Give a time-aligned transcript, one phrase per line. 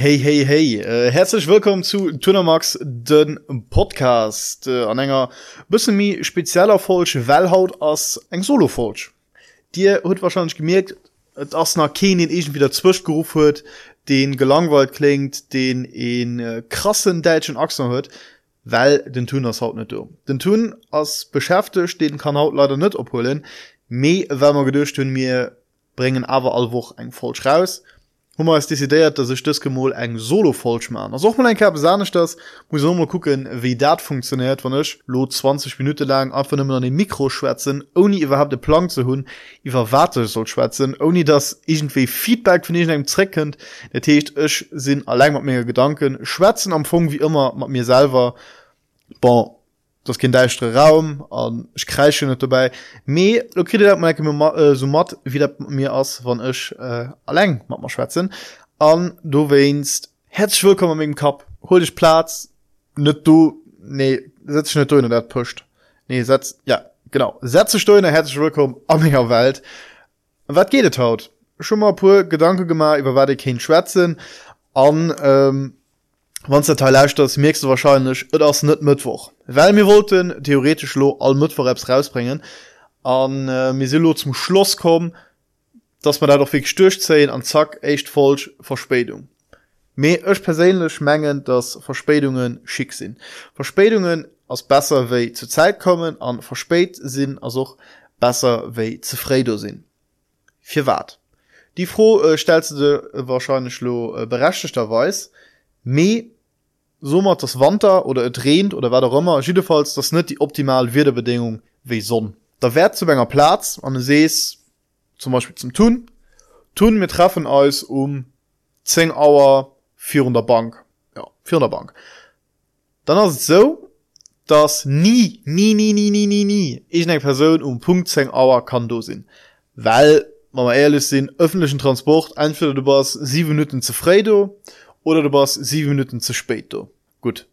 [0.00, 4.66] Hey hey hey äh, herzlich willkommen zu Tunermax den Podcast.
[4.66, 5.28] Äh, an enger
[5.68, 9.12] bisschen mi spezieller Folsch Wellhaut als eng solo Folsch
[9.74, 10.96] dir hue wahrscheinlich gemerkt
[11.52, 13.62] as nach Ken den egent wieder zwisch gerufen huet
[14.08, 18.08] den gelangweilt klingt den in äh, krassen deutschen Achsen hört
[18.64, 20.16] weil den tun das haut nicht um.
[20.26, 23.44] Den tun als beschäftigt den kann haut leider nicht opholen.
[23.88, 25.58] Me wenn man gedurcht hun mir
[25.94, 27.82] bringen aber allwoch eng falsch raus
[28.38, 31.12] Hummer ist desideiert, dass ich das Gemol eng solo falsch machen.
[31.12, 32.36] Also auch mal ein Kap sahnisch das,
[32.70, 36.76] muss ich mal gucken, wie dat funktioniert, wenn ich lo 20 Minuten lang einfach immer
[36.76, 39.26] an den Mikro schwätzen, ohne überhaupt den Plan zu hun,
[39.62, 43.58] über warte soll schwätzen, ohne dass irgendwie Feedback von irgendeinem Zweck könnt,
[43.92, 47.84] der Tisch ich sind allein mit mir Gedanken, schwätzen am Funk wie immer mit mir
[47.84, 48.36] selber,
[49.20, 49.50] bon,
[50.04, 52.70] das kind deichtre Raum an kreiche net dabei.
[53.04, 53.64] Me lo
[54.74, 58.32] so mat wie mir ass wann ech äh, allng mat man schwätzen
[58.78, 62.48] an du west herzlich hetschwkom mégem Kap hol dich Platz.
[62.96, 63.62] Net du.
[63.82, 65.64] Nee setz net du dat pucht
[66.08, 67.38] nee setz ja genau.
[67.42, 69.62] Setze steuer herzlich willkommen an méger Welt.
[70.46, 71.30] Wat gehtt haut?
[71.60, 74.18] Schon mal pur gedanke gemacht über wat ich kind schwätzen
[74.72, 75.74] an ähm,
[76.46, 79.32] Wann der Teil leicht das merkst du wahrscheinlich das net mittwoch.
[79.46, 82.42] Weil mir wollten theoretisch lo all mittwochs rausbringen.
[83.02, 85.14] An äh, Misilo zum Schloss kommen
[86.02, 89.28] dass man da doch wirklich durchzählen an zack echt falsch Verspätung.
[89.94, 93.18] Me euch persönlich mengen dass Verspätungen schick sind.
[93.54, 97.76] Verspätungen als besser we zur Zeit kommen an verspät sind also auch
[98.18, 99.84] besser we zufredo sind.
[100.60, 101.18] Vier wat?
[101.76, 105.30] Die froh äh, stellst du wahrscheinlich lo äh, berechtechterweis,
[105.82, 106.24] me
[107.00, 111.62] sommer das wander oder er drehnt oder wer immer jedenfalls das net die optimal wirdebedingung
[111.84, 114.58] wie son da werd zu ennger platz an sees
[115.18, 116.10] zum beispiel zum tun
[116.74, 118.26] tun mir treffen aus um
[118.84, 120.84] 10 auer 400 bank.
[121.16, 121.94] Ja 400 bank.
[123.04, 123.86] Dann hast so
[124.46, 128.64] dass nie nie nie nie nie nie nie ich eng person um punkt 10 auer
[128.64, 129.24] kann do sinn
[129.76, 134.58] weil man ehrlich sinn öffentlichen transport einfir du was sieben minuten zufredo
[135.02, 136.90] oder du warst sieben minuten zu spät du
[137.20, 137.46] gut.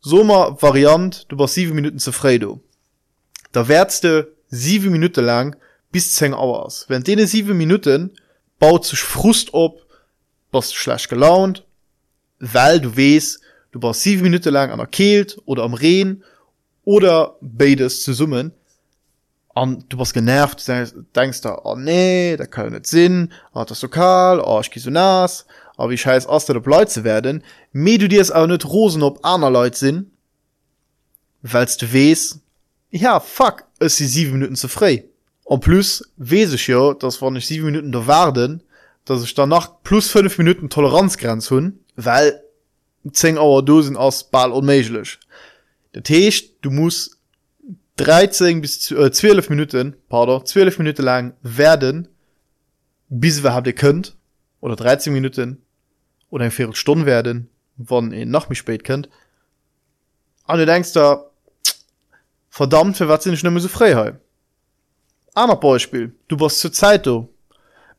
[0.00, 2.60] Sommer variant du warst sieben minuten zu fredo
[3.52, 3.68] da.
[3.68, 5.56] Wärste sieben minute lang
[5.92, 8.12] bis zehn hours wenn denen sieben minuten
[8.58, 9.86] baut sich frust op
[10.52, 11.64] was schlecht gelaunt
[12.38, 13.40] weil du west
[13.72, 16.24] du warst sieben minute lang an erkehlt oder am rehen
[16.84, 18.52] oder beides zu summen
[19.54, 20.66] an du warst genervt
[21.16, 23.32] denkst da oh nee da kann net sinn.
[23.52, 25.46] Hat ah, das lokal oh ich gi so nas
[25.80, 27.42] aber wie scheiß aus ble zu werden
[27.72, 30.10] me du dir es auch net rosen op aner leut sinn
[31.42, 32.40] weilst du wes
[32.90, 35.04] ja fuck es sie sieben minuten zu frei.
[35.44, 38.62] Und plus wese ich ja das war nicht sieben minuten der warden
[39.06, 42.42] dass ich danach plus fünf minuten toleranzgrenz hun weil
[43.12, 45.18] zehn auer dosen aus ball onmeiglech
[45.94, 47.16] der techt du musst
[47.96, 52.08] dreizehn bis äh, zwölf minuten pader zwölf minuten lang werden
[53.10, 54.16] bis wir habt ihr könnt.
[54.60, 55.62] Oder dreizehn minuten
[56.30, 59.08] oder ein vier stunden werden wann ihr nach mich spät könnt
[60.44, 61.24] an du denkst da
[62.48, 64.18] verdammt für wat sind ich so freiheit
[65.34, 66.12] an beispiel.
[66.28, 67.28] Du warst zur zeit du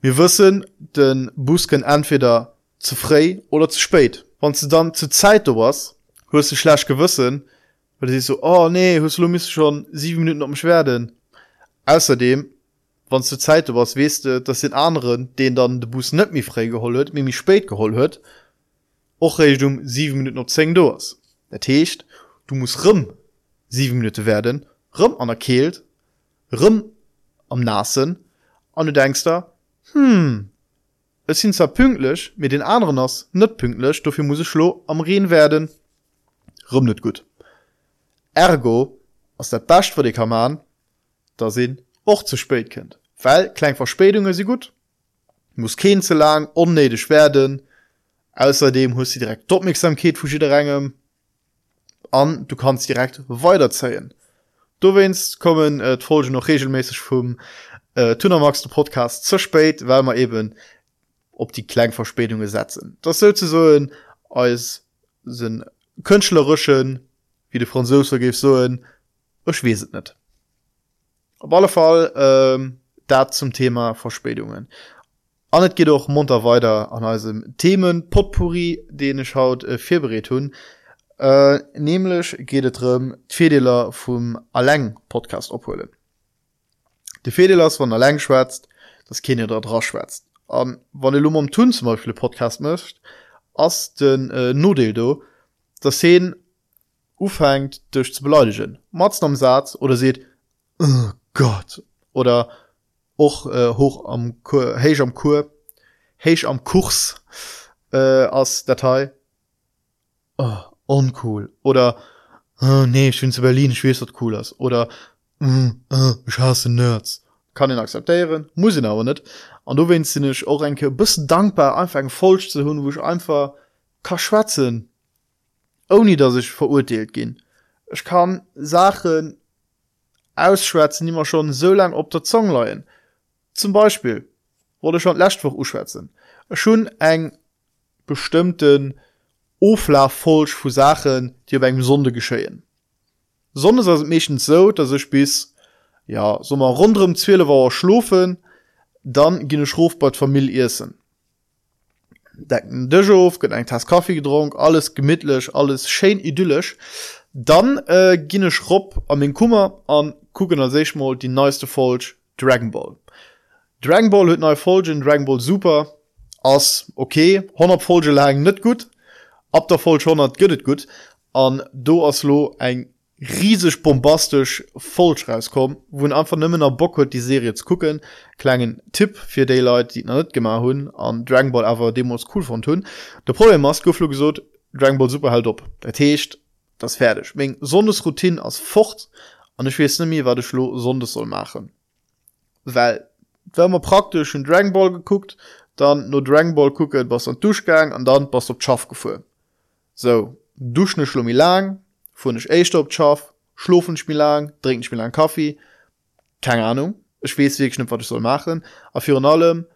[0.02, 4.26] wir wissen den busken entweder zu frei oder zu spät.
[4.40, 5.96] Wann du dann zur zeit du was
[6.32, 7.44] hörst du schlecht gewissen
[8.00, 11.12] weil sie so oh nee hörst du mich schon sieben minuten um werden
[11.86, 12.50] außerdem
[13.12, 16.44] wann zur Zeit du was weste das sind anderen den dann de Bus net mir
[16.44, 18.22] frei gehollet mir mich spät geholl huet
[19.20, 21.22] och um sieben Minuten noch 10 dos
[21.52, 22.06] der techt
[22.48, 23.14] du musst rum
[23.70, 24.66] sieben Minuten werden
[24.98, 25.84] rimm anerkehlt
[26.52, 26.86] rum
[27.50, 28.18] am nasen
[28.74, 29.52] an du denkst da
[29.92, 30.52] hm
[31.28, 35.00] es sind zwar pünktlich mit den anderen ass net pünktlich dafür muss ich schlo am
[35.02, 35.70] reden werden.
[36.72, 37.26] Rum net gut.
[38.34, 39.00] Ergo
[39.38, 40.60] aus der bascht vor die kaman
[41.38, 43.01] da sinn och zu spät kennt.
[43.22, 44.74] Weil klein verspätungen sie gut.
[45.56, 47.62] Muss kein zu lang onnedisch werden.
[48.34, 50.94] Außerdem muss sie direkt dortsamkeit fuschiränge
[52.12, 54.14] an du kannst direkt weiterzählen
[54.82, 57.40] du wennst kommen äh, folge noch regelmäßig vom
[57.96, 60.56] äh, tunermagste podcast zu spät weil man eben
[61.32, 62.98] ob die kleinverspätungen setzen.
[63.02, 63.88] Das soll so
[64.30, 64.86] als
[65.24, 65.64] sind
[66.04, 67.08] künstlerischen
[67.50, 68.68] wie die franzose gibt so
[69.46, 70.16] erschweset nicht.
[71.40, 72.81] Auf alle fall ähm,
[73.12, 74.70] dat zum Thema Verspätungen.
[75.52, 80.56] Anet geht auch munter weiter an einem Themen Potpourri, den ich haut äh, Februar tun.
[81.20, 85.90] Äh, nämlich geht es darum, Fedeler vom Aleng Podcast abholen.
[87.26, 88.70] Die Fedeler von Aleng schwätzt,
[89.08, 90.26] das ihr dort raus schwätzt.
[90.48, 93.02] Und wenn ihr um tun zum Beispiel Podcast möchtet,
[93.54, 95.24] ass den äh, Nodeldo
[95.84, 96.36] der se
[97.20, 100.26] ufhängt durch zu beleidigen Matzen am Satz oder seht
[100.80, 102.50] oh Gott oder
[103.22, 105.52] och äh, hoch am heich am Kur
[106.26, 107.22] heich am Kurs
[107.94, 109.12] äh, als Datei.
[110.38, 110.58] Oh,
[110.88, 111.52] uncool.
[111.62, 111.98] Oder
[112.62, 114.60] oh, nee ich bin zu Berlin schwer dat cool ist.
[114.60, 114.90] Oder
[115.38, 117.24] mm, oh, ich hasse Nerds.
[117.54, 119.22] Kann ihn akzeptieren muss ihn aber nicht.
[119.66, 123.00] An du wennst du nicht auch enke bist dankbar einfach falsch zu hun wo ich
[123.00, 123.54] einfach
[124.02, 124.90] ka schwatzen
[125.92, 127.40] ohne dass ich verurteilt gehen.
[127.92, 129.38] Ich kann sachen
[130.36, 132.84] ausschwätzen immer schon so lang op der zong leiien
[133.54, 134.28] zum Beispiel
[134.82, 136.10] wurde schon lastfach uschwärzen
[136.54, 137.32] schon eng
[138.06, 138.96] bestimmten
[139.60, 142.64] ofla falsch vu Sachen die beim Sonde geschehen.
[143.54, 145.54] Sonne as méchen so dat ich bis
[146.08, 146.76] ja sommer
[147.16, 148.38] zwille war schlufen
[149.04, 150.96] dann ginne Schrofbord mill essen.
[152.34, 156.78] Decken Dëchof gët eng Tas Kaffee gedrunk alles gemidtlech alles schein idyllisch.
[157.34, 162.72] Dann äh, ginne schropp an den Kummer an kucken er seichmal die neueste Folsch Dragon
[162.72, 162.96] Ball.
[163.82, 165.88] Dragon Ball huet neu Folgen Dragon Ball super
[166.44, 168.88] ass okay 100 Folge lagen net gut
[169.52, 170.86] ab der Folge 100 gëtt gut
[171.34, 172.84] an do aslo eng
[173.22, 178.02] riesig bombastisch Folsch rauskom won einfach nëmmener Bock huet die Serie zu gucken.
[178.38, 182.62] Klengen Tipp fir Daylight die net gemacht hun an Dragon Ball dem muss cool von
[182.62, 182.86] tun
[183.28, 184.44] der Problem mas goflo gesot
[184.74, 185.64] Dragon Ball super halt op.
[185.82, 186.38] Der techt
[186.78, 187.34] das fertig.
[187.34, 189.10] Még sonnes Routin aus fortcht
[189.58, 191.72] an ichwees nemmi wat de schlo sondes soll machen.
[192.64, 193.08] Weil
[193.54, 195.38] wenn man praktisch in dragon ball geguckt
[195.76, 199.20] dann nur dragon ball gucke was an durchgang an dann was op schaff gefu
[199.96, 201.80] so duschne schlummi lang
[202.14, 205.58] vun ich echt op schaff schlufen spiel lang trinken spiel lang kaffee.
[206.42, 208.64] Keine ahnung ich weiß wie ich wat ich soll machen.
[208.94, 209.68] Auf für allem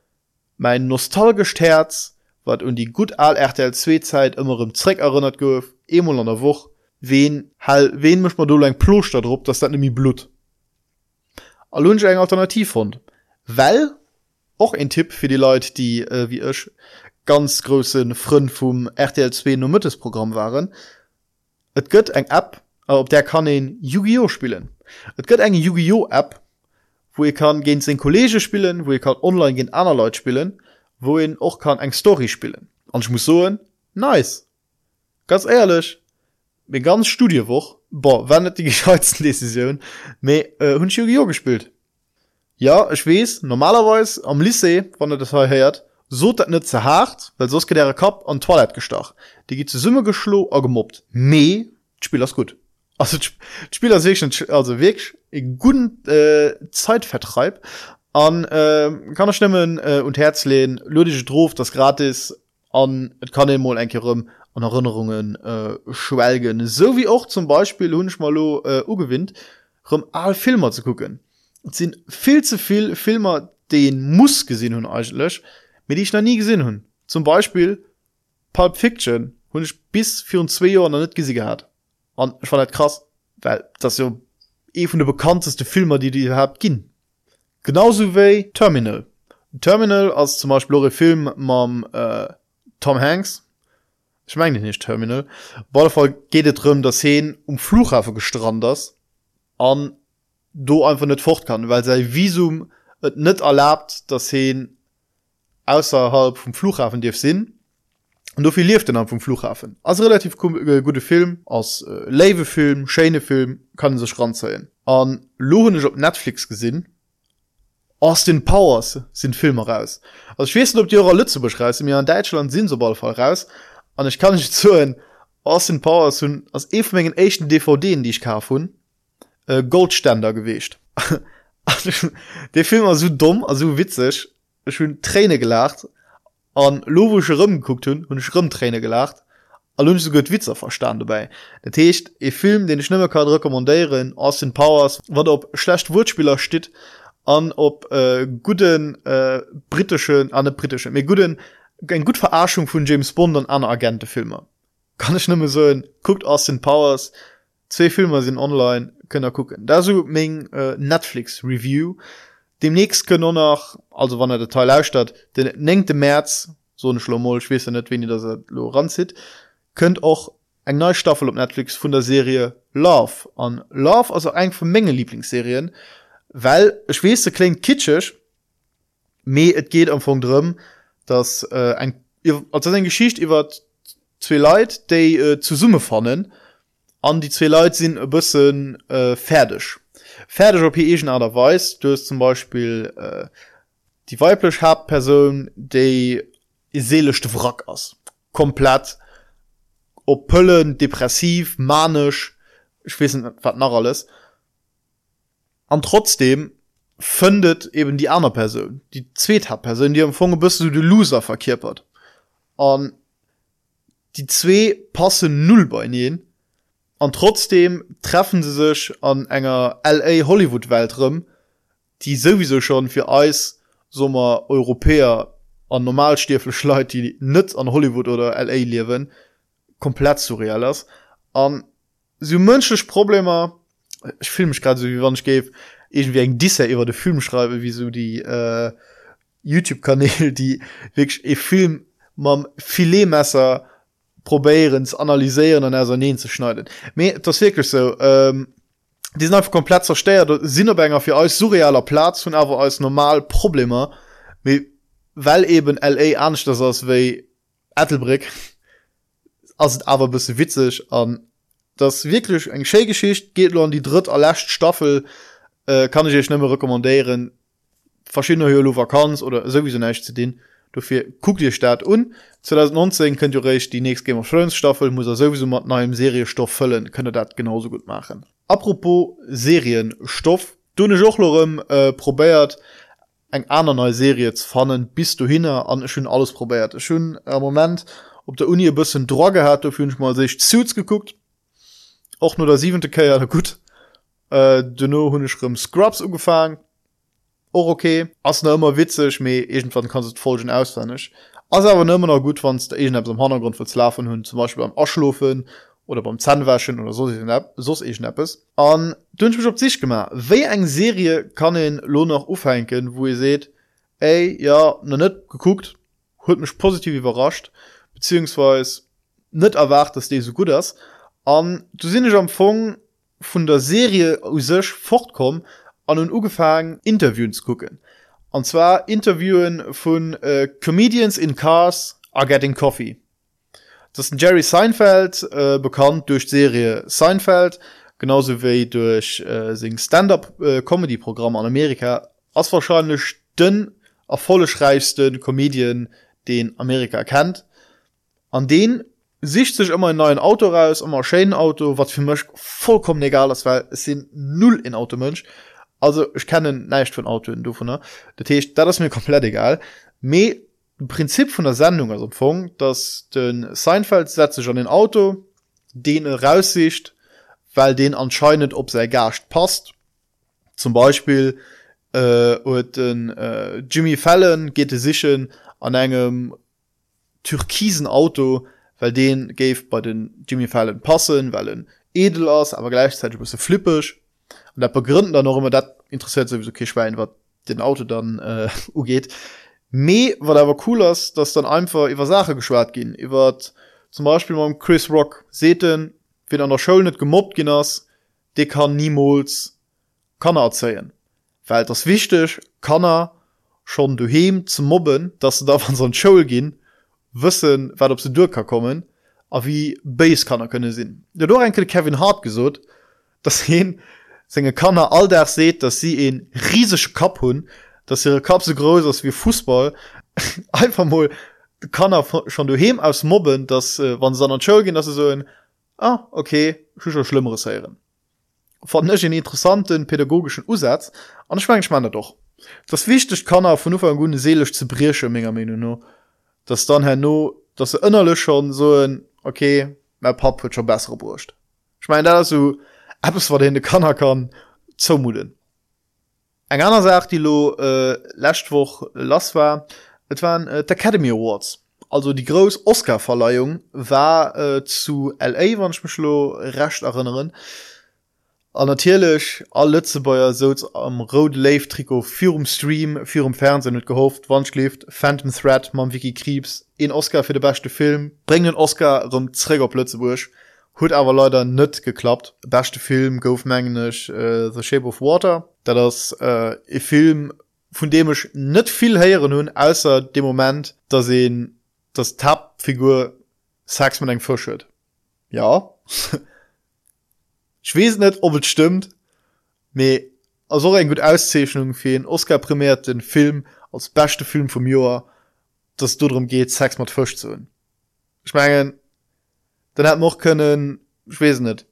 [0.58, 5.38] mein nostalgisch herz wat und die gut all rtl zwei zeit immer im zweck erinnert
[5.38, 6.70] gouf emul an der woch
[7.02, 10.30] wen hall wen mischt man du ein ploster drauf das dat nämlich blut
[11.72, 13.00] allun eng alternativ fand
[13.48, 13.92] weil
[14.58, 16.72] auch ein tipp für die leute die äh, wie ich
[17.26, 20.74] ganz großen front vom rtl 2 nummertes programm waren
[21.76, 24.70] Et gött eng App op der kann en Yu-Gi-Oh spielen.
[25.18, 26.42] Et gött eng Yu-Gi-Oh App,
[27.14, 30.62] wo ihr kann gen den Kollege spielen, wo ihr kann online gen einer Leute spielen,
[31.00, 32.70] wo en och kann eng Story spielen.
[32.94, 33.58] An ich muss so
[33.94, 34.48] nice
[35.28, 36.02] ganz ehrlich
[36.68, 39.82] mir ganz Studiewoch bo wendet die gescheizen Decision
[40.22, 41.72] me äh, hun Yu-Gi-Oh gespielt.
[42.58, 47.34] Ja ich wees normalerweise am Lycée wann er das heriert so dat net ze hart
[47.38, 49.14] weil sos geht der Kap an toilet gestach.
[49.50, 51.04] Die geht ze summe geschlo a gemobbt.
[51.12, 51.66] Me
[52.00, 52.56] spiel das gut.
[52.98, 53.18] Also
[53.72, 54.14] spieler se
[54.48, 57.60] also weg e guten äh, zeit vertreib
[58.14, 62.40] an äh, kann er stimmen äh, und herz lehn lodische drof das gratis
[62.72, 66.66] an et kann mal enkerem an erinnerungen äh, schwelgen.
[66.68, 69.34] So wie auch zum beispiel hunsch malo äh, ugewinnt
[69.92, 71.20] um all filmer zu gucken
[71.72, 75.42] sind viel zu viel Filmer den muss gesinn hun euchlech
[75.88, 77.84] mit ich noch nie gesinn hun zum Beispiel
[78.54, 81.70] Pulp Fiction hun ich bis 42 Jahre noch net gesig hat
[82.16, 83.06] an ich fand krass
[83.38, 84.12] weil das ja
[84.74, 86.90] e vu de bekannteste Filmer die die habt ginn
[87.66, 89.06] genauso wie Terminal.
[89.60, 92.28] Terminal als zum Beispiel Lore Film mam äh,
[92.80, 93.44] Tom Hanks.
[94.28, 95.26] Ich meine nicht Terminal.
[95.72, 98.98] Ballfall geht drum das hin um Flughafe gestrand das
[99.58, 99.98] an
[100.56, 102.72] du einfach net fort kann weil sei visum
[103.16, 104.78] net erlaubt das hin
[105.66, 107.60] außerhalb vom Flughafen dir sinn
[108.38, 109.78] und viel lief den am vom Flughafen.
[109.84, 115.98] Also relativ äh, gute Film aus äh, Lavefilm Scheinefilm kann sich ranzählen an lohen op
[115.98, 116.88] Netflix gesinn
[118.00, 120.02] aus den Powers sind Filme raus.
[120.38, 123.14] Also ich weiß ob die eure Lütze beschreist mir an Deutschland sind so ball fall
[123.14, 123.48] raus.
[123.96, 124.96] An ich kann nicht zu
[125.44, 128.74] aus den Powers hun aus emengen echten DVD die ich ka hun
[129.48, 130.80] äh, Goldständer gewichtcht
[132.54, 134.30] der Film war so dumm also witzig.
[134.68, 135.88] Schön Träne gelacht
[136.54, 139.18] an logische Rrümmen guckt hun und Schrimmträne gelacht.
[139.78, 141.30] All so gut Witzer verstand dabei.
[141.66, 146.38] Der Techt e Film den ich nimmer kann rekommandieren den Powers wat op schlecht Wuspieler
[146.38, 146.72] steht
[147.26, 151.40] an op äh, guten äh, britischen an britische mir guten
[151.90, 154.48] ein gut Verarschung von James Bond an agente filme
[154.98, 157.12] kann ich nimme so guckt aus den Powers.
[157.68, 158.94] Zwei Filme sind online.
[159.10, 159.66] Können gucken.
[159.66, 161.96] Da so meng äh, netflix review
[162.62, 167.42] demnächst können nach also wann er der teil ausstatt den nengte März so ein schlomoll
[167.42, 169.14] schwer net wenn ihr das ran sieht
[169.76, 170.32] könnt auch
[170.66, 173.30] eng neue Staffel op Netflix von der Serie love.
[173.36, 175.72] An love also eng von Menge lieblingsserien
[176.30, 178.14] weil schwerste klingt kitschech
[179.24, 180.60] me et geht am von drum
[181.06, 182.04] dass äh, ein
[182.52, 183.50] also ein geschicht über
[184.20, 185.80] zwei Leute die äh, zu Summe
[187.06, 189.78] an die zwei Leute sind ein bisschen äh, fertig.
[190.28, 193.28] Fertig europäischen Aderweis du hast zum Beispiel äh,
[194.10, 196.24] die weiblich Hauptperson die
[196.74, 197.98] seelischchte Wrack aus
[198.32, 198.98] komplett
[200.08, 202.36] op depressiv manisch
[202.84, 204.08] ich wissen wat nach alles.
[205.68, 206.54] An trotzdem
[206.98, 211.86] findet eben die andere Person die zweite Person die empfangen bist du die loser verkörpert.
[212.58, 212.94] An
[214.16, 216.26] die zwei passen null bei ihnen
[217.00, 221.26] an trotzdem treffen sie sich an enger la Hollywood Welt rum
[222.02, 225.34] die sowieso schon für Eis sommer Europäer
[225.70, 229.12] an normalstiefel schleit die net an Hollywood oder la lewen
[229.80, 230.88] komplett surreal ist.
[231.34, 231.64] An
[232.20, 233.28] so mönsch problem
[234.20, 235.52] ich film mich gerade so wie wann ich gebe
[235.90, 238.72] irgendwie eng dieser über de film schreibe wie so die äh,
[239.44, 240.62] youtube kanäle die
[240.94, 241.86] wirklich e film
[242.16, 243.68] man filetmesser
[244.26, 246.66] probierens analysieren an er ne zu schneiden.
[246.96, 248.48] Me das wirklich so ähm,
[249.16, 253.92] die sind einfach komplett zersteiert sinnerbänger für als surrealer platz und aber als normal probleme.
[254.44, 254.74] Wie
[255.16, 257.26] weil eben la ernst das aus wie
[257.76, 258.30] ethelbrick.
[259.58, 260.92] As aber bist witzig.
[260.92, 261.28] An
[261.78, 265.06] das wirklich eng Schegeschicht geht an die dritte erlächt staffel.
[265.66, 267.32] Äh, kann ich euch nimmer rekommandieren
[268.06, 270.40] verschiedene Holo vakanz oder sowieso nicht zu den
[270.76, 274.92] dafür guckt ihr staat und 2019 könnt ihr recht die nächste Game of Thrones Staffel
[274.92, 278.26] muss er sowieso mal neuem Seriestoff füllen könne dat genauso gut machen.
[278.48, 282.58] Apropos Serienstoff du Jochlorem äh, probiert
[283.32, 286.80] eng einer neue Serie zu fannen bist du hin an schon alles probiert.
[286.82, 287.86] Schon äh, moment
[288.28, 291.16] ob der Uni bisschen droge hat dafür ich mal sich zus geguckt.
[292.20, 293.60] Auch nur der siebente Ke ja gut.
[294.30, 296.58] Äh, du nur hun Scrubs umgefangen
[297.56, 301.06] och okay ass ne immer witzech méi egentwann kannst folgen auswenech
[301.56, 304.78] ass awer nëmmer noch gut wanns der egent am Hannergrund verslafen hunn zum Beispiel beim
[304.78, 305.46] Aschlofen
[305.88, 307.08] oder beim Zahnwaschen oder so
[307.56, 312.10] sos e schnappes an dünsch michch op sich gemmer wéi eng Serie kann en Lohn
[312.10, 313.52] noch ufhenken wo ihr seht
[314.00, 315.76] ey ja na net geguckt
[316.28, 317.52] huet michch positiv überrascht
[317.94, 318.82] beziehungsweise
[319.32, 320.76] net erwacht dass de so gut ass
[321.24, 322.76] an du sinnnech am Fong
[323.22, 325.46] vun der Serie us sech fortkom
[325.88, 327.80] an un ugefangen interviews gucken.
[328.32, 332.98] An zwar interviewen von äh, comedians in cars are getting coffee.
[333.94, 337.60] Das sind Jerry Seinfeld äh, bekannt durch Serie Seinfeld
[337.98, 342.10] genauso wie durch äh, sing stand-up äh, an Amerika.
[342.34, 343.72] Als wahrscheinlich den
[344.08, 345.90] erfolrereichsten comedian
[346.28, 347.46] den Amerika kennt.
[348.32, 348.84] An den
[349.22, 353.44] sich sich immer ein neuen Auto raus immer Scheinauto was für mich vollkommen egal ist
[353.44, 355.24] weil es sind null in Automönsch
[355.80, 357.82] also ich kenne nicht von Auto du von der
[358.26, 359.60] Tisch da ist mir komplett egal.
[360.02, 360.38] Me
[360.88, 365.26] Prinzip von der Sendung also Funk dass den Seinfeld setzt sich an den Auto
[365.74, 366.96] den raussicht
[367.54, 369.72] weil den anscheinend ob sei garcht passt.
[370.58, 371.38] Zum Beispiel
[371.94, 376.36] äh, den äh, Jimmy Fallon geht es sich an einem
[377.24, 378.48] türkisen Auto
[378.80, 383.36] weil den gave bei den Jimmy Fallon passen weil ein edel aus aber gleichzeitig bist
[383.38, 384.02] flippisch
[384.56, 387.12] und der begründen dann noch immer dat interessiert sowieso Kischwein wat
[387.48, 388.50] den Auto dann äh,
[388.84, 389.14] geht
[389.70, 392.96] me war aber cool ist dass dann einfach über Sache geschwar gehen.
[392.96, 393.38] Über
[393.92, 395.26] zum Beispiel mal Chris Rock.
[395.30, 395.94] Seten
[396.30, 397.88] wenn an der Schul nicht gemobbt genoss
[398.38, 399.58] de kann niemals
[400.20, 400.92] kann er erzählen.
[401.46, 403.12] Weil das wichtig kann er
[403.66, 406.60] schon du hem zu mobben dass du davon so Show gehen
[407.12, 408.86] wissen wat ob sie durch kann kommen
[409.30, 412.62] a wie base kann er könne sinn der doch enkel Kevin hart gesot
[413.24, 413.82] das hin
[414.28, 417.50] Sänge kannner all der seht, dass sie en riesig Kap hun,
[417.86, 419.74] dass ihre Kap so groß ist wie Fußball.
[420.52, 421.10] Einfach mal
[421.72, 425.08] kann er schon du hem aus mobben dass äh, wann sondern gehen dass er so
[425.08, 425.28] ein
[425.78, 427.78] ah okay schon schlimmeres heieren
[428.64, 430.92] von den interessanten pädagogischen Usatz
[431.28, 432.16] an schwang ich meine doch
[432.70, 435.80] das wichtig kann er von nur einer guten seelisch zu brische mega nur
[436.46, 440.66] das dann her no dass er innerlich schon so ein okay mein pap wird schon
[440.66, 441.36] bessere burcht
[441.82, 442.58] ich meine da so
[443.06, 444.32] App es war den de Kanner kann
[444.78, 445.38] zumuden.
[446.50, 449.68] Eng einer sagt die lo äh, lastwoch las war
[450.10, 451.64] et waren äh, Academy Awards.
[451.90, 457.32] Also die groß Oscarverleihung war äh, zu LA wannschmlo recht erinnern.
[458.54, 464.30] An natürlich all Lützebäuer so am Road Lave Triko Fim Stream Fim Fernsehen und gehofft.
[464.30, 468.56] Wann schläft Phantom threat man Wiki Krebs in Oscar für den beste Film bringen den
[468.56, 470.32] Oscar rum Träger Plötzeburg
[470.80, 472.36] hut aber leider net geklappt.
[472.46, 475.50] Beste Film gomenglisch äh, the shape of water.
[475.64, 477.34] Da das äh, e Film
[477.76, 481.60] von dem ich net viel heieren nun außer dem Moment da sehen
[481.92, 483.18] das Tabfigur
[483.66, 484.66] sagst man eng fischet
[485.30, 485.70] ja.
[487.62, 488.90] Ich weiß net ob het stimmt
[489.74, 490.04] me
[490.48, 495.08] also ein gut auszeichnung für den oscar primärten film als beste film vom joar
[495.76, 497.46] dass du darum geht sex mal fisch zu
[498.24, 498.80] ich mein,
[499.76, 501.66] dann hat noch können schwesen net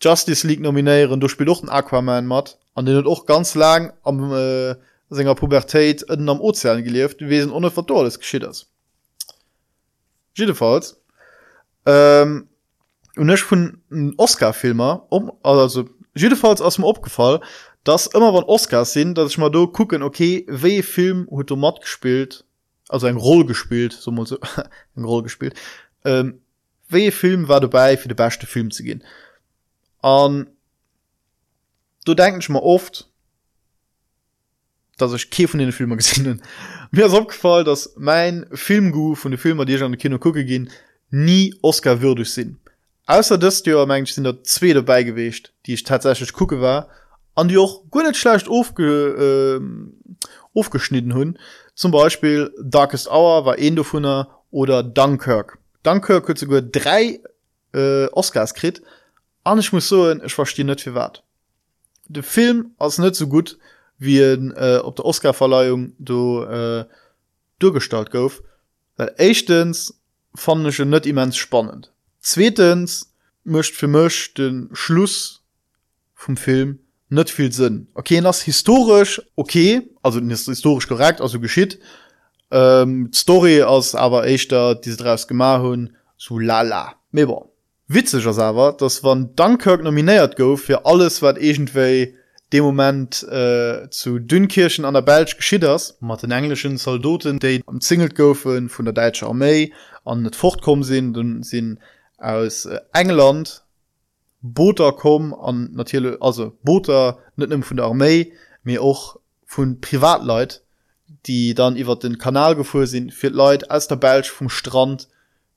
[0.00, 4.32] justice League nominieren du spiel doch den aquaman mat an den auch ganz lang am
[4.32, 4.74] äh,
[5.10, 8.66] senger pubertät am ozean gelieft wesen ohne verdorles geschieht das
[10.34, 11.00] jedenfalls
[11.86, 12.48] ähm,
[13.16, 13.82] und nicht von
[14.16, 17.42] oscar filmer um also jedenfalls aus dem opgefallen
[17.84, 22.44] das immer wann Oscars sind dass ich mal do gucken okay we Film Automat gespielt
[22.88, 24.32] also ein roll gespielt so muss
[24.96, 25.54] ein roll gespielt
[26.04, 26.41] ähm,
[26.92, 29.02] we film war dabei für de beste film zu gehen.
[30.00, 30.48] An
[32.04, 33.08] du ich mal oft
[34.98, 36.42] dass ich ke von den filme gesehen
[36.90, 40.44] mir ist abgefallen dass mein filmgu von den filmer die ich an die kino gucke
[40.44, 40.70] gehen
[41.10, 42.58] nie oscar würdig sind.
[43.06, 46.88] Außer das du mein sind der zwei dabei gewichtcht die ich tatsächlich gucke war
[47.34, 51.38] an die auch gut nicht schlecht aufge äh, aufgeschnitten hun
[51.74, 57.20] zum beispiel darkest hour war en davon oder dunkirk dunkirk könnte sogar drei
[57.72, 58.82] äh, oscarskrit
[59.44, 61.22] an ich muss so ich verstehe nicht wie wat
[62.08, 63.58] de film als nicht so gut
[63.98, 66.84] wie äh, op der oscarverleihung du äh,
[67.58, 68.42] durchgestalt gouf
[68.96, 70.00] weil echtens
[70.34, 71.92] fand ich net immens spannend.
[72.20, 73.12] Zweitens
[73.44, 75.42] mischt für mich den schluss
[76.14, 77.88] vom film net viel sinn.
[77.94, 81.78] Okay das historisch okay also ist historisch korrekt also geschieht
[82.52, 86.94] ähm, Story ass awer Eischter die drauss gemar hunn zu so lala.
[87.10, 87.52] Méwer
[87.94, 92.14] witzeger sewer dats wann Dunkirk nominéiert gouf fir alles wat egentéi
[92.52, 97.80] de moment äh, zu Dünnkirchen an der Belsch geschidders mat den englischen Soldaten déi am
[97.80, 99.72] Zingelt goufen vun der Deitsche Armee
[100.04, 101.78] an net fortkom sinn den sinn
[102.18, 103.64] aus äh, England
[104.40, 110.62] Boter kom an natile also Boter net vun der Armee mir och vun Privatleit
[111.26, 115.08] die dann iwwer den Kanal gefu sind fir Leute aus der Belsch vom Strand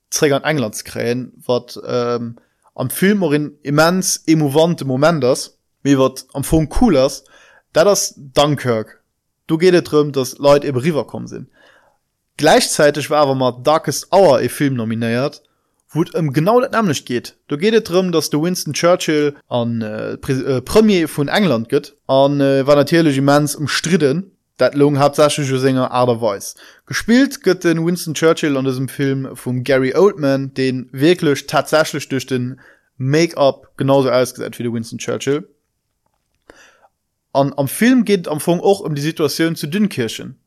[0.10, 2.38] träger an Englands kräen wat ähm,
[2.75, 7.23] am Film in immens emovante moment das wie wat am Fo coolers
[7.73, 9.01] da das Dunkirk.
[9.47, 11.49] Du gehtt drum dass Leute e River kommen sind
[12.38, 15.41] gleichzeitig war aber mal darkest hour e Film nominiert
[15.89, 17.38] wo um genau dat nämlich geht.
[17.47, 22.39] Du gehtt drum dass du Winston Churchill an äh, äh, premier von England gött an
[22.39, 28.58] äh, war natürlich immens umstritten dat lo hat Sänger aderweis gespielt gött den Winston Churchill
[28.58, 32.60] an diesem Film vom Gary Oldman den wirklich tatsächlich durch den
[32.98, 35.48] Make-up genauso ausgesetzt wie der Winston Churchill.
[37.34, 40.39] An am Film geht am Fong auch um die Situation zu Dünnkirchen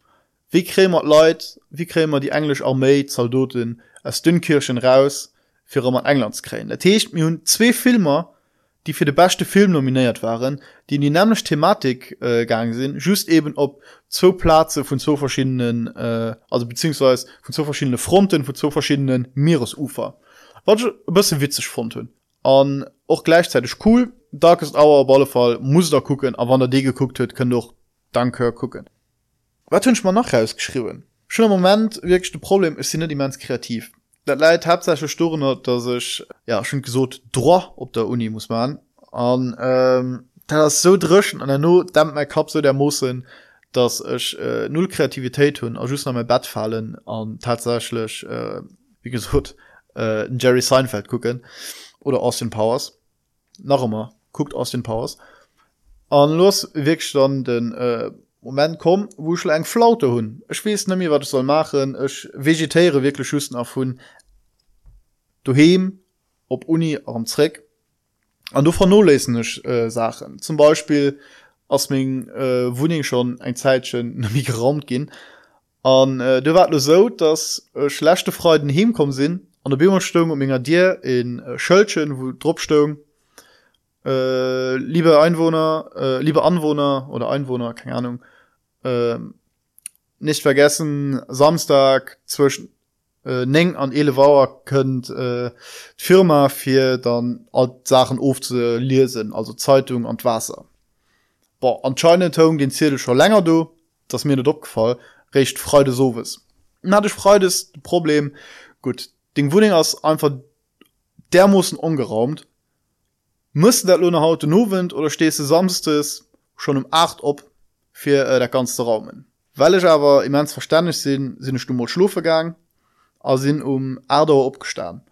[0.51, 5.33] wie krämer Leid wie krämer die englisch Armee Zaldoten aus Dünnkirchen raus
[5.69, 6.69] fir man Englands kräen.
[6.69, 8.33] Dat techt mir hun zwe Filmer,
[8.89, 12.99] die fir de beste Film nominiert waren, die in die nämlich Thematik äh, gang sind,
[13.05, 18.45] just eben op zo Plaze von zo verschiedenen äh, also beziehungsweise von zo verschiedene Fronten
[18.45, 20.19] von zo verschiedenen Meeresufer.
[20.65, 22.09] wat bis witzig front hun.
[22.43, 26.83] an auch gleichzeitig cool, Dark ist our Ballfall muss da gucken, aber wann der D
[26.83, 27.75] geguckt huet, kann doch
[28.13, 28.89] danke gucken.
[29.67, 31.05] Wat hunsch man nach rausgeschrieben?
[31.27, 33.93] Schon moment wirklich Problem ist sind die mens kreativ
[34.29, 38.49] dat leid hauptsache storen hat dass ich ja schon gesot dro op der uni muss
[38.49, 38.79] man
[39.13, 43.27] an ähm, das so dreschen an der no damp mein kap so der mussssen
[43.73, 48.61] dass ich äh, null kreativität hun just mein bett fallen an tatsächlich äh,
[49.03, 49.55] wie gesot
[49.95, 51.45] äh, jerry seinfeld gucken
[52.01, 52.99] oder aus den powers.
[53.59, 55.19] Noch immer guckt aus den powers.
[56.11, 58.11] An los wegstand den äh,
[58.41, 61.97] moment kom wo ich eng flaute hun ich wie mir wat soll machen.
[62.05, 64.01] Ich vegetäre wirklich schüssen auf hun
[65.49, 65.91] du he
[66.49, 67.63] op uni am Zreck
[68.53, 70.39] an du vernolesench äh, sachen.
[70.39, 71.19] Zum beispiel
[71.69, 75.11] aus min äh, wuning schon ein zeitchen mi geraumt gin
[75.83, 80.41] an äh, du war so dass äh, schlechte freuden hemkom sinn an der bimmerstung um
[80.41, 82.99] enger dir in äh, schölchen wo dropstung
[84.05, 88.25] äh, liebe einwohner äh, liebe anwohner oder einwohner keine ahnung.
[88.85, 89.19] Äh,
[90.21, 92.71] nicht vergessen samstag zwischen
[93.29, 95.51] äh, neng an elevouer könnt äh,
[95.97, 100.65] Firma fir dann alt Sachen ofzulesen also Zeitung an Wasser.
[101.61, 103.71] Bo anscheinend den Ziel schon länger du.
[104.09, 104.97] Das mir net opfall
[105.35, 106.49] recht freude sowes
[106.83, 108.35] na du freudest problem.
[108.83, 110.33] Gut den Wuing aus einfach
[111.33, 112.47] der muss ungeraumt.
[113.53, 117.45] Muss der lohne haut nowind oder stehst du samstes schon um acht op
[117.93, 119.27] fir äh, der ganze Raumen?
[119.55, 122.55] Weil ich aber immens verständlich sinn sinne du mal schlufegegangen
[123.21, 125.03] a sinn um Erdauer opgestan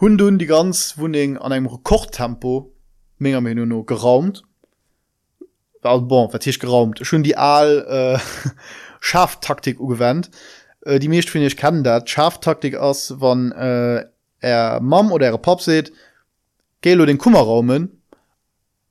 [0.00, 2.72] hun hun die ganz Wuing an einem Rekordtempo
[3.18, 4.42] mir no geraumt.
[5.82, 6.98] Bon vertisch geraumt?
[7.02, 8.50] Schon die all äh,
[9.00, 10.30] Schaftaktik ugewendt
[10.84, 12.10] äh, die meescht finde ich kann dat.
[12.10, 14.04] Schaftaktik ass wann äh,
[14.40, 15.92] er Mam oder er pap seht
[16.80, 18.02] gelo den Kummerraumen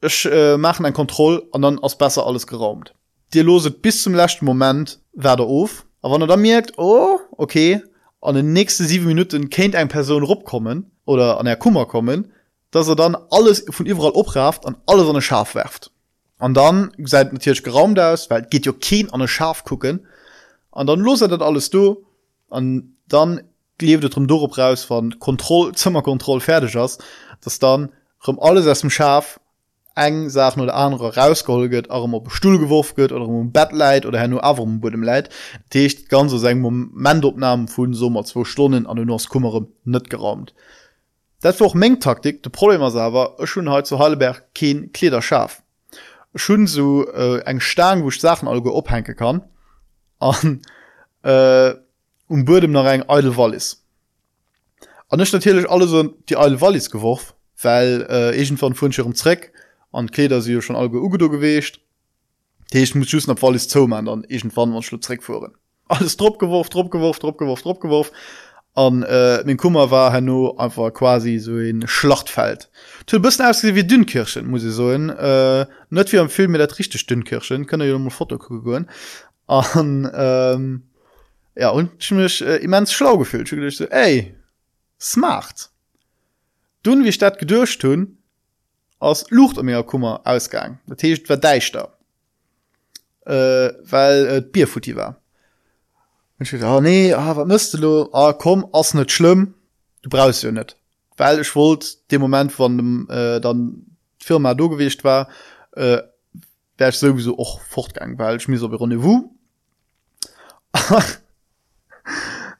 [0.01, 2.93] ich äh, machen ein Kontroll an dann ass besser alles geraumt.
[3.33, 5.85] Dir loset bis zum letzten moment werde of.
[6.01, 7.83] Aber wann er da merkt oh okay
[8.25, 12.31] an den nächste sieben Minuten kennt ein Person rubkommen oder an der Kummer kommen
[12.75, 15.91] dass er dann alles von überall opraft an alle seine Schaf werft.
[16.39, 20.05] An dann seid natürlich geraumt aus weil geht ja kein an Schaf gucken.
[20.71, 22.05] An dann los er das alles du
[22.49, 23.41] an dann
[23.79, 27.01] lebt drum durch raus von Kontroll Zimmerkontroll fertig ist
[27.39, 27.93] das dann
[28.27, 29.39] rum alles aus dem Schaf
[29.95, 34.19] eng Sachen oder andere rausgeholget auch immer Stuhl geworfen wird oder um Bett leid oder
[34.19, 35.29] her nur a bu dem leid
[35.69, 40.53] Techt ganz so seg Momentopnahmen vu Sommer zwei Stunden an nur Kummerem net geraumt.
[41.41, 45.63] Dat auch Menge Taktik de Problem selber schon halt zu Halleberg kein Kleder schaf.
[46.35, 49.43] Schon so äh, eng Stern woch Sachen all ophängen kann
[50.19, 50.61] an
[51.23, 51.73] äh,
[52.27, 53.81] um Burdem nach eng Eidel Wallis.
[55.07, 59.51] An nicht natürlich alle so die Eidel Wallis geworfen weil äh, egent van Funscherum Zreck
[59.95, 61.79] an Kleder sie schon all ugedo gewecht
[62.71, 65.53] Techt muss just fall is zo man an egent wann man schlureck fuhren.
[65.87, 68.11] Alles trop geworf trop geworf trop geworf trop geworf.
[68.73, 72.69] An äh, min Kummer war hanno einfach quasi so in schlachtfeld.
[73.05, 76.67] Du bist aus wie dünnkirchen muss ich so äh, net wie am film mit der
[76.67, 78.89] trichte dünnkirchen kann ja foto gucken
[79.47, 80.83] an ähm,
[81.55, 83.47] ja und mich äh, immens schlau gefühlt.
[83.73, 84.35] So, ey
[84.99, 85.69] smart.
[86.81, 88.14] Dun wie statt gedurcht tun
[89.05, 91.95] ass Luucht am kummer ausgang Dat techt war deichter
[93.25, 95.19] äh, weil et äh, Bierfutti war.
[96.37, 99.55] Dachte, oh, nee ah, wat müsste du ah, kom ass net schlimm.
[100.01, 100.77] Du brauchst ja net.
[101.17, 103.85] Weil ich wollt dem moment von dem äh, dann
[104.19, 105.29] Firma dogewicht war
[105.73, 106.01] äh,
[106.77, 109.23] wär ich sowieso och fortgang weil ich mir so rendezvous.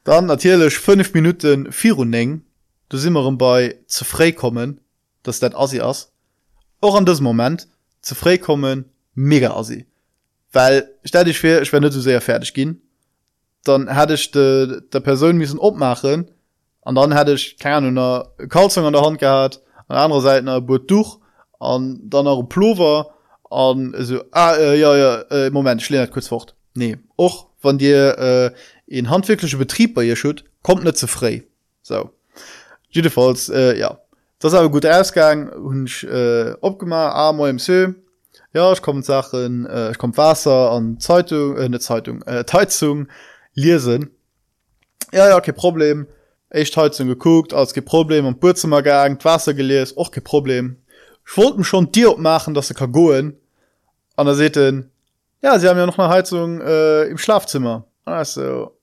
[0.04, 2.42] Dann natürlich fünf minuten vier und eng
[2.88, 4.80] du immer bei zu frei kommen
[5.22, 6.12] dass dat asi ass.
[6.80, 7.68] Auch an das moment
[8.00, 9.86] zu frei kommen mega asi
[10.56, 12.80] weil stell dich für ich wenn du sehr fertig gehen.
[13.64, 16.30] Dann hätte ich de, der person müssen opmachen
[16.82, 20.90] an dann hätte ich keine einer kalzung an der hand gehabt an andere seite boot
[20.90, 21.18] durch
[21.60, 23.10] an dann auch plover
[23.50, 26.54] an so ah, äh, ja ja äh, moment ich kurz fort.
[26.74, 28.50] Nee och von dir äh,
[28.86, 31.44] in handwirkliche betrieb bei ihr schut kommt nicht zu frei
[31.82, 32.10] so.
[32.88, 33.98] Jedenfalls äh, ja
[34.38, 37.94] das aber gut ausgang und äh, opgemacht ah, im See.
[38.52, 43.08] ja ich komme sachen äh, ich komme wasser an zeitung äh, eine zeitung äh, teizung
[43.54, 44.10] lesen.
[45.12, 46.06] Ja ja okay problem.
[46.50, 48.26] Echt heizung geguckt als ge problem.
[48.26, 50.76] Und burzimmer gegangen wasser gelesen auch kein problem.
[51.26, 53.36] Ich wollten schon dir machen dass sie kagoen
[54.16, 54.90] an der se
[55.42, 57.86] ja sie haben ja noch eine heizung äh, im schlafzimmer.
[58.04, 58.76] Also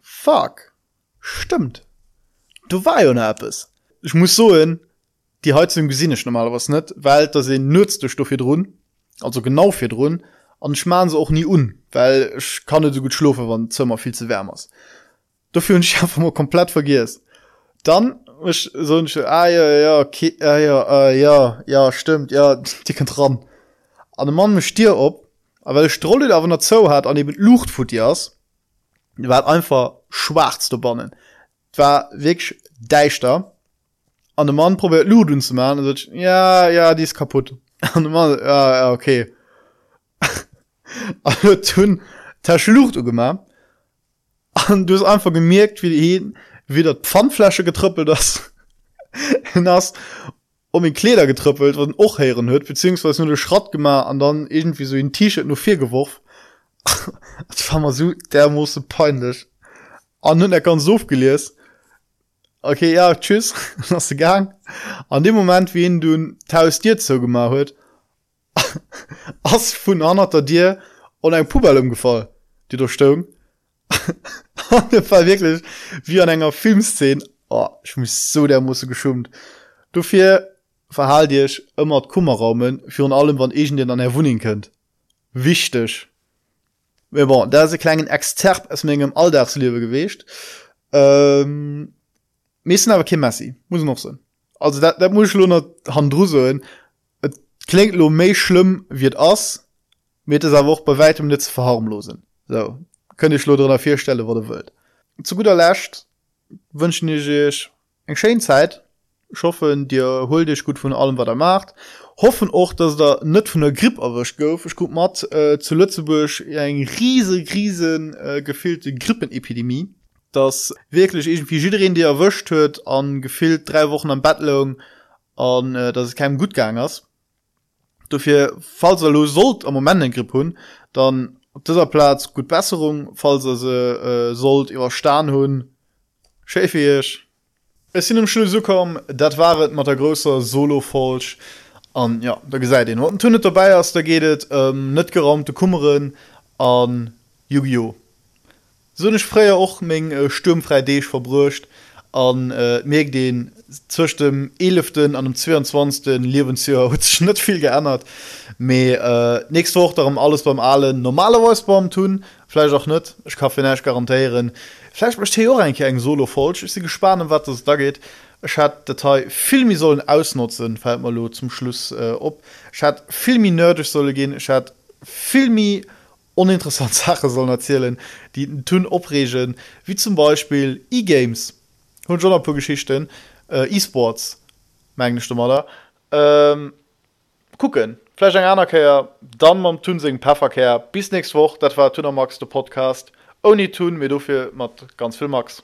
[0.00, 0.72] fuck.
[1.20, 1.86] Stimmt.
[2.68, 3.73] Du war ja App es
[4.04, 4.80] ich muss so in
[5.44, 8.74] die heizung gesinn ich normal was net weil da se nützte stoffe run
[9.20, 10.22] also genau fir run
[10.60, 14.14] an schmaen sie auch nie un weil ich kann so gut schlufe wann zimmer viel
[14.14, 14.68] zu wärmers
[15.52, 17.22] dafür ich einfach mal komplett vergis
[17.82, 22.56] dann ich so ich, ah, ja ja okay, ah, ja ah, ja ja stimmt ja
[22.86, 23.44] die kann dran
[24.18, 25.26] an dem mann mich stier op
[25.62, 28.38] aber weil strolle aber der zo hat an eben lucht fut jas
[29.16, 31.16] die war einfach schwarz zu bannen
[31.74, 33.53] war weg deichter
[34.36, 37.56] an dem Mann probiert luden zu machen sagt, ja ja die ist kaputt.
[37.80, 39.32] An Mann ja, ja okay.
[41.62, 42.00] Tun
[42.46, 43.40] der schlucht gemacht.
[44.54, 46.32] An du hast einfach gemerkt wie die
[46.66, 48.52] wie der pfandflasche getrüppelt das
[49.54, 49.96] hast
[50.70, 54.46] um den kleder getrüppelt und auch heren hört beziehungsweise nur der schrott gemacht an dann
[54.48, 56.20] irgendwie so ein t-shirt nur vier geworfen
[57.70, 59.46] war mal so der musste peinlich.
[60.20, 60.98] An nun er kann so
[62.64, 63.54] okay ja tschüss.
[63.90, 64.54] Hast du gang
[65.08, 67.74] an dem moment wien du tausend dir zo gemacht huet
[69.42, 70.80] as vun anter dir
[71.20, 72.28] und ein pubel umgefallen.
[72.70, 73.26] Die durch stom
[75.10, 75.62] war wirklich
[76.04, 79.30] wie an enger filmszen oh, ich muss so der muss geschummt.
[79.92, 80.48] Du fir
[80.90, 84.70] verhall dirch immer kummerraumen für an allem wann egent den an der könnt.
[85.32, 86.08] Wichtig.
[87.10, 90.26] Bon, da se kleinen exterp es mengegem alldachslewe gewichtcht
[90.92, 91.94] ähm,
[92.64, 94.18] messen aber kein Messi muss noch sein
[94.58, 96.24] also da, da muss handdro
[97.22, 97.34] et
[97.66, 99.68] klingt lo méi schlimm wird ass
[100.24, 102.22] mit es aber auch bei weitem net verharmlosen.
[102.48, 102.78] So.
[103.16, 104.72] Könnte ich lo der vier stelle wo wild
[105.22, 106.06] zu guter Lächt
[106.72, 107.70] wünschen ich
[108.06, 108.82] eng Schezeit
[109.32, 111.74] schaffen dir hol dich gut von allem was er macht.
[112.16, 115.74] Hoffen auch dass da net von der Grippe erwischt gouf ich gut mat äh, zu
[115.74, 119.94] Lützeburg eng riese riesen äh, gefehlte Grippenepidemie
[120.36, 124.76] das wirklich irgendwie jiin die erwischt huet an gefilt drei wochen an Bettlung
[125.36, 127.06] an äh, das ist kein gutgangers
[128.08, 130.58] dafür falls er los sollt am moment den Gripp hun
[130.92, 133.10] dann op dieser Platz gut Besserung.
[133.14, 135.70] Falls er se äh, sollt über Stern hunn
[136.44, 137.26] schäfig
[137.92, 141.38] es sind im Schul so kom dat waret mat der größer solo falsch
[141.94, 146.16] an ja da ge seid den tunnet dabei as da gehtt ähm, net geraumte kummeren
[146.58, 147.14] an
[147.48, 147.94] Yu-Gi-Oh!
[148.94, 151.66] so nicht freier och még äh, stürmfrei Dich verbrucht
[152.12, 153.50] an äh, mir den
[153.88, 155.14] zwischen dem 11.
[155.14, 156.20] an dem 22.
[156.20, 158.04] Lebensjahr net viel geändert.
[158.58, 162.24] Me, äh, nächste Woche darum alles beim allen normalerweise beim tun.
[162.46, 164.52] Vielleicht auch net ich kann nicht garantieren.
[164.92, 166.62] Vielleicht möchte eigentlich ein solo falsch.
[166.62, 167.98] Ist sie gespannt wat das da geht.
[168.44, 173.02] Ich hat Datei filmi sollen ausnutzen fällt mal lo zum Schluss äh, op ich hat
[173.08, 174.36] filmi nerdisch solle gehen.
[174.36, 175.84] Ich hat filmi
[176.34, 177.98] uninteressant sache sollen erzählen
[178.34, 181.54] die tun opregen wie zum beispiel e-games.
[182.06, 183.08] Und schon geschichten.
[183.50, 184.40] Äh, e-sports
[184.96, 185.64] mal
[186.12, 186.72] ähm,
[187.58, 187.98] gucken.
[188.16, 192.38] Vielleicht ein anerkehr dann man tun sing perverkehr bis nächste woch das war tuner max
[192.38, 193.10] der podcast.
[193.42, 195.62] Oni tun mir dafür macht ganz viel max